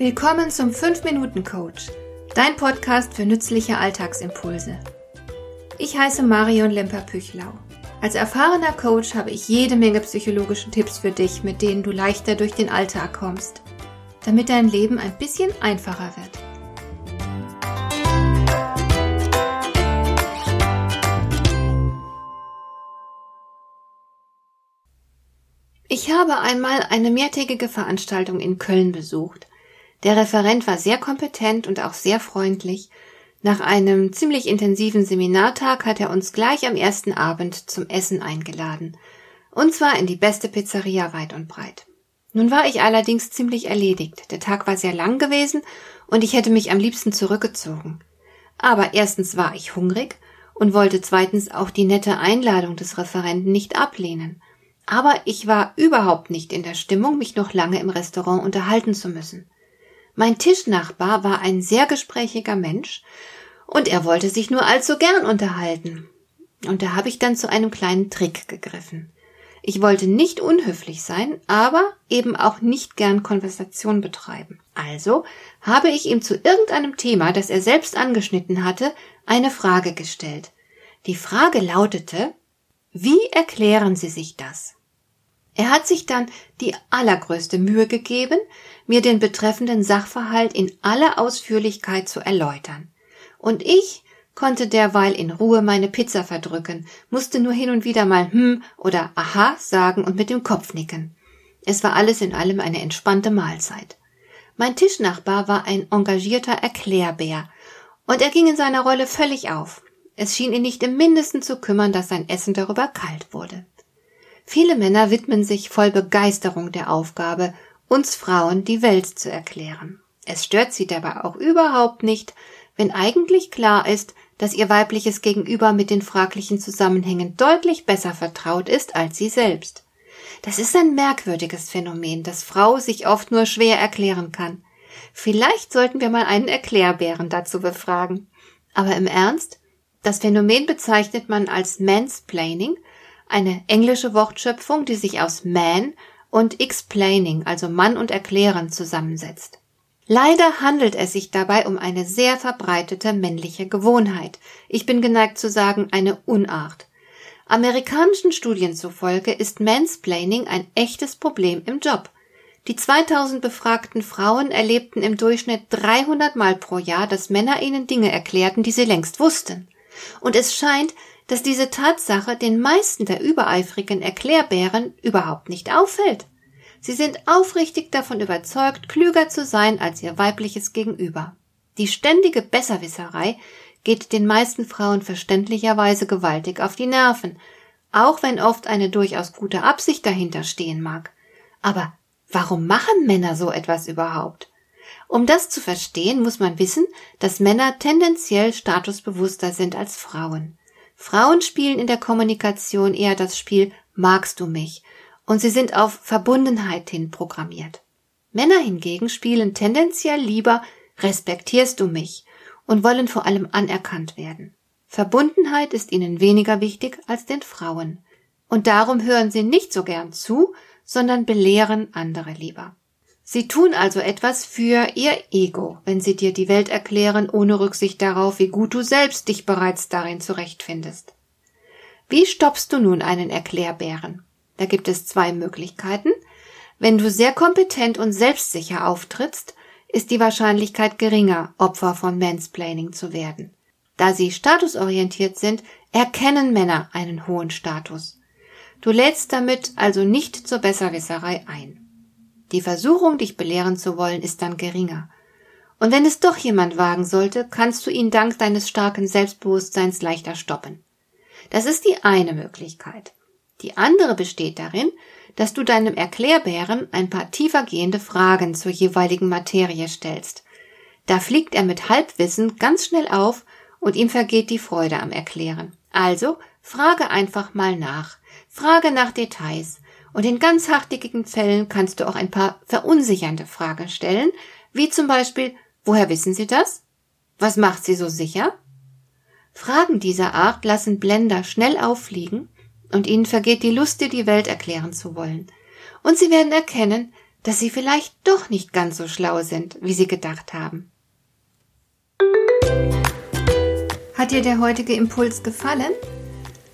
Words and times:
Willkommen 0.00 0.50
zum 0.50 0.70
5-Minuten-Coach, 0.70 1.88
dein 2.34 2.56
Podcast 2.56 3.12
für 3.12 3.26
nützliche 3.26 3.76
Alltagsimpulse. 3.76 4.78
Ich 5.76 5.98
heiße 5.98 6.22
Marion 6.22 6.70
Lemper-Püchlau. 6.70 7.52
Als 8.00 8.14
erfahrener 8.14 8.72
Coach 8.72 9.14
habe 9.14 9.30
ich 9.30 9.46
jede 9.46 9.76
Menge 9.76 10.00
psychologische 10.00 10.70
Tipps 10.70 10.96
für 10.96 11.10
dich, 11.10 11.42
mit 11.42 11.60
denen 11.60 11.82
du 11.82 11.90
leichter 11.90 12.34
durch 12.34 12.52
den 12.52 12.70
Alltag 12.70 13.12
kommst, 13.12 13.60
damit 14.24 14.48
dein 14.48 14.70
Leben 14.70 14.98
ein 14.98 15.18
bisschen 15.18 15.50
einfacher 15.60 16.14
wird. 16.16 16.30
Ich 25.88 26.10
habe 26.10 26.38
einmal 26.38 26.86
eine 26.88 27.10
mehrtägige 27.10 27.68
Veranstaltung 27.68 28.40
in 28.40 28.56
Köln 28.56 28.92
besucht. 28.92 29.49
Der 30.02 30.16
Referent 30.16 30.66
war 30.66 30.78
sehr 30.78 30.98
kompetent 30.98 31.66
und 31.66 31.80
auch 31.80 31.92
sehr 31.92 32.20
freundlich. 32.20 32.88
Nach 33.42 33.60
einem 33.60 34.12
ziemlich 34.12 34.46
intensiven 34.46 35.04
Seminartag 35.04 35.84
hat 35.84 36.00
er 36.00 36.10
uns 36.10 36.32
gleich 36.32 36.66
am 36.66 36.76
ersten 36.76 37.12
Abend 37.12 37.70
zum 37.70 37.88
Essen 37.88 38.22
eingeladen. 38.22 38.96
Und 39.50 39.74
zwar 39.74 39.98
in 39.98 40.06
die 40.06 40.16
beste 40.16 40.48
Pizzeria 40.48 41.12
weit 41.12 41.32
und 41.32 41.48
breit. 41.48 41.86
Nun 42.32 42.50
war 42.50 42.66
ich 42.66 42.80
allerdings 42.80 43.30
ziemlich 43.30 43.68
erledigt. 43.68 44.30
Der 44.30 44.40
Tag 44.40 44.66
war 44.66 44.76
sehr 44.76 44.94
lang 44.94 45.18
gewesen 45.18 45.62
und 46.06 46.22
ich 46.22 46.32
hätte 46.32 46.50
mich 46.50 46.70
am 46.70 46.78
liebsten 46.78 47.12
zurückgezogen. 47.12 48.00
Aber 48.56 48.94
erstens 48.94 49.36
war 49.36 49.54
ich 49.54 49.74
hungrig 49.74 50.16
und 50.54 50.74
wollte 50.74 51.00
zweitens 51.00 51.50
auch 51.50 51.70
die 51.70 51.84
nette 51.84 52.18
Einladung 52.18 52.76
des 52.76 52.98
Referenten 52.98 53.50
nicht 53.50 53.76
ablehnen. 53.76 54.40
Aber 54.86 55.14
ich 55.24 55.46
war 55.46 55.72
überhaupt 55.76 56.30
nicht 56.30 56.52
in 56.52 56.62
der 56.62 56.74
Stimmung, 56.74 57.18
mich 57.18 57.36
noch 57.36 57.52
lange 57.52 57.80
im 57.80 57.90
Restaurant 57.90 58.44
unterhalten 58.44 58.94
zu 58.94 59.08
müssen. 59.08 59.50
Mein 60.14 60.38
Tischnachbar 60.38 61.24
war 61.24 61.40
ein 61.40 61.62
sehr 61.62 61.86
gesprächiger 61.86 62.56
Mensch 62.56 63.02
und 63.66 63.88
er 63.88 64.04
wollte 64.04 64.28
sich 64.28 64.50
nur 64.50 64.64
allzu 64.64 64.98
gern 64.98 65.24
unterhalten. 65.26 66.08
Und 66.66 66.82
da 66.82 66.94
habe 66.94 67.08
ich 67.08 67.18
dann 67.18 67.36
zu 67.36 67.48
einem 67.48 67.70
kleinen 67.70 68.10
Trick 68.10 68.48
gegriffen. 68.48 69.10
Ich 69.62 69.82
wollte 69.82 70.06
nicht 70.06 70.40
unhöflich 70.40 71.02
sein, 71.02 71.40
aber 71.46 71.92
eben 72.08 72.34
auch 72.34 72.60
nicht 72.60 72.96
gern 72.96 73.22
Konversation 73.22 74.00
betreiben. 74.00 74.58
Also 74.74 75.24
habe 75.60 75.88
ich 75.88 76.06
ihm 76.06 76.22
zu 76.22 76.34
irgendeinem 76.34 76.96
Thema, 76.96 77.32
das 77.32 77.50
er 77.50 77.60
selbst 77.60 77.96
angeschnitten 77.96 78.64
hatte, 78.64 78.92
eine 79.26 79.50
Frage 79.50 79.92
gestellt. 79.92 80.52
Die 81.06 81.14
Frage 81.14 81.60
lautete, 81.60 82.32
wie 82.92 83.20
erklären 83.32 83.96
Sie 83.96 84.08
sich 84.08 84.36
das? 84.36 84.74
Er 85.54 85.70
hat 85.70 85.86
sich 85.86 86.06
dann 86.06 86.26
die 86.60 86.74
allergrößte 86.90 87.58
Mühe 87.58 87.86
gegeben, 87.86 88.38
mir 88.86 89.02
den 89.02 89.18
betreffenden 89.18 89.82
Sachverhalt 89.82 90.52
in 90.54 90.72
aller 90.82 91.18
Ausführlichkeit 91.18 92.08
zu 92.08 92.20
erläutern. 92.20 92.88
Und 93.38 93.62
ich 93.62 94.04
konnte 94.34 94.68
derweil 94.68 95.12
in 95.12 95.30
Ruhe 95.30 95.60
meine 95.60 95.88
Pizza 95.88 96.24
verdrücken, 96.24 96.86
musste 97.10 97.40
nur 97.40 97.52
hin 97.52 97.70
und 97.70 97.84
wieder 97.84 98.06
mal 98.06 98.32
hm 98.32 98.62
oder 98.76 99.12
aha 99.14 99.56
sagen 99.58 100.04
und 100.04 100.16
mit 100.16 100.30
dem 100.30 100.42
Kopf 100.42 100.72
nicken. 100.72 101.14
Es 101.66 101.84
war 101.84 101.94
alles 101.94 102.20
in 102.20 102.34
allem 102.34 102.60
eine 102.60 102.80
entspannte 102.80 103.30
Mahlzeit. 103.30 103.98
Mein 104.56 104.76
Tischnachbar 104.76 105.48
war 105.48 105.64
ein 105.64 105.86
engagierter 105.90 106.52
Erklärbär, 106.52 107.48
und 108.06 108.22
er 108.22 108.30
ging 108.30 108.48
in 108.48 108.56
seiner 108.56 108.80
Rolle 108.80 109.06
völlig 109.06 109.50
auf. 109.50 109.82
Es 110.16 110.36
schien 110.36 110.52
ihn 110.52 110.62
nicht 110.62 110.82
im 110.82 110.96
mindesten 110.96 111.42
zu 111.42 111.60
kümmern, 111.60 111.92
dass 111.92 112.08
sein 112.08 112.28
Essen 112.28 112.54
darüber 112.54 112.88
kalt 112.88 113.32
wurde. 113.32 113.66
Viele 114.52 114.74
Männer 114.74 115.12
widmen 115.12 115.44
sich 115.44 115.68
voll 115.68 115.92
Begeisterung 115.92 116.72
der 116.72 116.90
Aufgabe, 116.90 117.54
uns 117.86 118.16
Frauen 118.16 118.64
die 118.64 118.82
Welt 118.82 119.06
zu 119.06 119.30
erklären. 119.30 120.00
Es 120.26 120.44
stört 120.44 120.72
sie 120.72 120.88
dabei 120.88 121.22
auch 121.22 121.36
überhaupt 121.36 122.02
nicht, 122.02 122.34
wenn 122.74 122.90
eigentlich 122.90 123.52
klar 123.52 123.86
ist, 123.86 124.12
dass 124.38 124.52
ihr 124.52 124.68
weibliches 124.68 125.22
Gegenüber 125.22 125.72
mit 125.72 125.88
den 125.88 126.02
fraglichen 126.02 126.58
Zusammenhängen 126.58 127.36
deutlich 127.36 127.86
besser 127.86 128.12
vertraut 128.12 128.68
ist 128.68 128.96
als 128.96 129.16
sie 129.16 129.28
selbst. 129.28 129.84
Das 130.42 130.58
ist 130.58 130.74
ein 130.74 130.96
merkwürdiges 130.96 131.70
Phänomen, 131.70 132.24
das 132.24 132.42
Frau 132.42 132.80
sich 132.80 133.06
oft 133.06 133.30
nur 133.30 133.46
schwer 133.46 133.78
erklären 133.78 134.32
kann. 134.32 134.64
Vielleicht 135.12 135.72
sollten 135.72 136.00
wir 136.00 136.10
mal 136.10 136.24
einen 136.24 136.48
Erklärbären 136.48 137.28
dazu 137.28 137.60
befragen. 137.60 138.26
Aber 138.74 138.96
im 138.96 139.06
Ernst? 139.06 139.60
Das 140.02 140.18
Phänomen 140.18 140.66
bezeichnet 140.66 141.28
man 141.28 141.46
als 141.46 141.78
Mansplaining 141.78 142.74
eine 143.30 143.62
englische 143.66 144.14
Wortschöpfung, 144.14 144.84
die 144.84 144.96
sich 144.96 145.20
aus 145.20 145.44
man 145.44 145.94
und 146.30 146.60
explaining, 146.60 147.44
also 147.46 147.68
Mann 147.68 147.96
und 147.96 148.10
Erklären, 148.10 148.70
zusammensetzt. 148.70 149.58
Leider 150.06 150.60
handelt 150.60 150.96
es 150.96 151.12
sich 151.12 151.30
dabei 151.30 151.66
um 151.66 151.78
eine 151.78 152.04
sehr 152.04 152.36
verbreitete 152.36 153.12
männliche 153.12 153.68
Gewohnheit. 153.68 154.40
Ich 154.68 154.84
bin 154.84 155.00
geneigt 155.02 155.38
zu 155.38 155.48
sagen, 155.48 155.88
eine 155.92 156.18
Unart. 156.26 156.88
Amerikanischen 157.46 158.32
Studien 158.32 158.74
zufolge 158.74 159.32
ist 159.32 159.60
Mansplaining 159.60 160.46
ein 160.46 160.66
echtes 160.74 161.16
Problem 161.16 161.62
im 161.66 161.80
Job. 161.80 162.10
Die 162.68 162.76
2000 162.76 163.40
befragten 163.40 164.02
Frauen 164.02 164.50
erlebten 164.50 165.02
im 165.02 165.16
Durchschnitt 165.16 165.62
300 165.70 166.36
Mal 166.36 166.56
pro 166.56 166.78
Jahr, 166.78 167.06
dass 167.06 167.30
Männer 167.30 167.62
ihnen 167.62 167.86
Dinge 167.86 168.12
erklärten, 168.12 168.62
die 168.62 168.70
sie 168.70 168.84
längst 168.84 169.18
wussten. 169.18 169.68
Und 170.20 170.36
es 170.36 170.54
scheint, 170.54 170.94
dass 171.30 171.44
diese 171.44 171.70
Tatsache 171.70 172.36
den 172.36 172.58
meisten 172.60 173.04
der 173.04 173.20
übereifrigen 173.20 174.02
Erklärbären 174.02 174.94
überhaupt 175.00 175.48
nicht 175.48 175.72
auffällt. 175.72 176.26
Sie 176.80 176.92
sind 176.92 177.20
aufrichtig 177.26 177.92
davon 177.92 178.18
überzeugt, 178.18 178.88
klüger 178.88 179.28
zu 179.28 179.44
sein 179.44 179.78
als 179.78 180.02
ihr 180.02 180.18
weibliches 180.18 180.72
Gegenüber. 180.72 181.36
Die 181.78 181.86
ständige 181.86 182.42
Besserwisserei 182.42 183.38
geht 183.84 184.12
den 184.12 184.26
meisten 184.26 184.66
Frauen 184.66 185.02
verständlicherweise 185.02 186.08
gewaltig 186.08 186.58
auf 186.58 186.74
die 186.74 186.88
Nerven, 186.88 187.38
auch 187.92 188.24
wenn 188.24 188.40
oft 188.40 188.66
eine 188.66 188.90
durchaus 188.90 189.32
gute 189.32 189.62
Absicht 189.62 190.04
dahinter 190.04 190.42
stehen 190.42 190.82
mag. 190.82 191.12
Aber 191.62 191.92
warum 192.28 192.66
machen 192.66 193.06
Männer 193.06 193.36
so 193.36 193.52
etwas 193.52 193.86
überhaupt? 193.86 194.50
Um 195.06 195.26
das 195.26 195.48
zu 195.48 195.60
verstehen, 195.60 196.22
muss 196.22 196.40
man 196.40 196.58
wissen, 196.58 196.86
dass 197.20 197.38
Männer 197.38 197.78
tendenziell 197.78 198.52
statusbewusster 198.52 199.52
sind 199.52 199.76
als 199.76 199.96
Frauen. 199.96 200.56
Frauen 201.02 201.40
spielen 201.40 201.78
in 201.78 201.86
der 201.86 201.96
Kommunikation 201.96 202.92
eher 202.92 203.14
das 203.14 203.38
Spiel 203.38 203.72
Magst 203.94 204.38
du 204.38 204.46
mich? 204.46 204.82
Und 205.24 205.40
sie 205.40 205.48
sind 205.48 205.74
auf 205.74 205.94
Verbundenheit 205.94 206.90
hin 206.90 207.10
programmiert. 207.10 207.82
Männer 208.32 208.58
hingegen 208.58 209.08
spielen 209.08 209.54
tendenziell 209.54 210.20
lieber 210.20 210.62
Respektierst 210.98 211.80
du 211.80 211.86
mich? 211.86 212.26
und 212.66 212.84
wollen 212.84 213.08
vor 213.08 213.24
allem 213.24 213.48
anerkannt 213.50 214.18
werden. 214.18 214.54
Verbundenheit 214.86 215.72
ist 215.72 215.90
ihnen 215.90 216.20
weniger 216.20 216.60
wichtig 216.60 217.00
als 217.06 217.24
den 217.24 217.40
Frauen. 217.40 218.04
Und 218.46 218.66
darum 218.66 219.02
hören 219.02 219.30
sie 219.30 219.42
nicht 219.42 219.72
so 219.72 219.84
gern 219.84 220.12
zu, 220.12 220.54
sondern 220.84 221.24
belehren 221.24 221.88
andere 221.94 222.32
lieber. 222.32 222.76
Sie 223.32 223.46
tun 223.46 223.74
also 223.74 224.00
etwas 224.00 224.44
für 224.44 224.88
ihr 224.96 225.16
Ego, 225.30 225.78
wenn 225.84 226.00
sie 226.00 226.16
dir 226.16 226.32
die 226.32 226.48
Welt 226.48 226.68
erklären, 226.68 227.30
ohne 227.30 227.60
Rücksicht 227.60 228.02
darauf, 228.02 228.40
wie 228.40 228.48
gut 228.48 228.74
du 228.74 228.82
selbst 228.82 229.28
dich 229.28 229.46
bereits 229.46 229.88
darin 229.88 230.20
zurechtfindest. 230.20 231.14
Wie 232.08 232.26
stoppst 232.26 232.72
du 232.72 232.80
nun 232.80 233.02
einen 233.02 233.30
Erklärbären? 233.30 234.24
Da 234.56 234.66
gibt 234.66 234.88
es 234.88 235.06
zwei 235.06 235.32
Möglichkeiten. 235.32 236.10
Wenn 236.80 236.98
du 236.98 237.08
sehr 237.08 237.30
kompetent 237.30 237.98
und 237.98 238.12
selbstsicher 238.12 238.88
auftrittst, 238.88 239.54
ist 239.86 240.10
die 240.10 240.18
Wahrscheinlichkeit 240.18 240.98
geringer, 240.98 241.54
Opfer 241.56 241.94
von 241.94 242.18
Mansplaining 242.18 242.92
zu 242.92 243.12
werden. 243.12 243.54
Da 243.96 244.12
sie 244.12 244.32
statusorientiert 244.32 245.38
sind, 245.38 245.62
erkennen 245.92 246.52
Männer 246.52 246.90
einen 246.92 247.28
hohen 247.28 247.50
Status. 247.50 248.18
Du 248.80 248.90
lädst 248.90 249.32
damit 249.32 249.70
also 249.76 250.02
nicht 250.02 250.48
zur 250.48 250.58
Besserwisserei 250.58 251.44
ein. 251.46 251.79
Die 252.52 252.60
Versuchung, 252.60 253.18
dich 253.18 253.36
belehren 253.36 253.76
zu 253.76 253.96
wollen, 253.96 254.22
ist 254.22 254.42
dann 254.42 254.56
geringer. 254.56 255.08
Und 255.78 255.92
wenn 255.92 256.04
es 256.04 256.20
doch 256.20 256.36
jemand 256.36 256.76
wagen 256.76 257.04
sollte, 257.04 257.46
kannst 257.50 257.86
du 257.86 257.90
ihn 257.90 258.10
dank 258.10 258.38
deines 258.38 258.68
starken 258.68 259.06
Selbstbewusstseins 259.06 260.02
leichter 260.02 260.34
stoppen. 260.34 260.84
Das 261.48 261.64
ist 261.64 261.86
die 261.86 262.04
eine 262.04 262.34
Möglichkeit. 262.34 263.12
Die 263.62 263.76
andere 263.76 264.14
besteht 264.14 264.58
darin, 264.58 264.90
dass 265.36 265.54
du 265.54 265.64
deinem 265.64 265.94
Erklärbären 265.94 266.88
ein 266.92 267.08
paar 267.08 267.30
tiefergehende 267.30 268.00
Fragen 268.00 268.54
zur 268.54 268.72
jeweiligen 268.72 269.28
Materie 269.28 269.88
stellst. 269.88 270.44
Da 271.06 271.18
fliegt 271.18 271.54
er 271.54 271.62
mit 271.62 271.88
Halbwissen 271.88 272.56
ganz 272.56 272.86
schnell 272.86 273.08
auf 273.08 273.44
und 273.78 273.96
ihm 273.96 274.10
vergeht 274.10 274.50
die 274.50 274.58
Freude 274.58 275.00
am 275.00 275.10
Erklären. 275.10 275.72
Also 275.92 276.38
frage 276.60 277.10
einfach 277.10 277.54
mal 277.54 277.76
nach. 277.76 278.18
Frage 278.48 278.90
nach 278.90 279.12
Details. 279.12 279.79
Und 280.12 280.26
in 280.26 280.38
ganz 280.38 280.68
hartnäckigen 280.68 281.24
Fällen 281.24 281.68
kannst 281.68 282.00
du 282.00 282.08
auch 282.08 282.16
ein 282.16 282.30
paar 282.30 282.60
verunsichernde 282.66 283.46
Fragen 283.46 283.88
stellen, 283.88 284.30
wie 284.72 284.88
zum 284.88 285.06
Beispiel, 285.06 285.54
woher 285.84 286.08
wissen 286.08 286.34
Sie 286.34 286.46
das? 286.46 286.82
Was 287.38 287.56
macht 287.56 287.84
Sie 287.84 287.94
so 287.94 288.08
sicher? 288.08 288.54
Fragen 289.52 290.00
dieser 290.00 290.34
Art 290.34 290.64
lassen 290.64 291.00
Blender 291.00 291.44
schnell 291.44 291.76
auffliegen 291.76 292.48
und 292.92 293.06
ihnen 293.06 293.26
vergeht 293.26 293.62
die 293.62 293.70
Lust, 293.70 294.00
dir 294.00 294.08
die 294.08 294.26
Welt 294.26 294.46
erklären 294.46 294.92
zu 294.92 295.14
wollen. 295.16 295.46
Und 296.02 296.18
sie 296.18 296.30
werden 296.30 296.52
erkennen, 296.52 297.12
dass 297.42 297.58
sie 297.58 297.70
vielleicht 297.70 298.14
doch 298.24 298.50
nicht 298.50 298.72
ganz 298.72 298.96
so 298.96 299.08
schlau 299.08 299.42
sind, 299.42 299.78
wie 299.80 299.94
sie 299.94 300.06
gedacht 300.06 300.52
haben. 300.52 300.90
Hat 304.14 304.30
dir 304.32 304.42
der 304.42 304.60
heutige 304.60 304.94
Impuls 304.94 305.42
gefallen? 305.42 305.92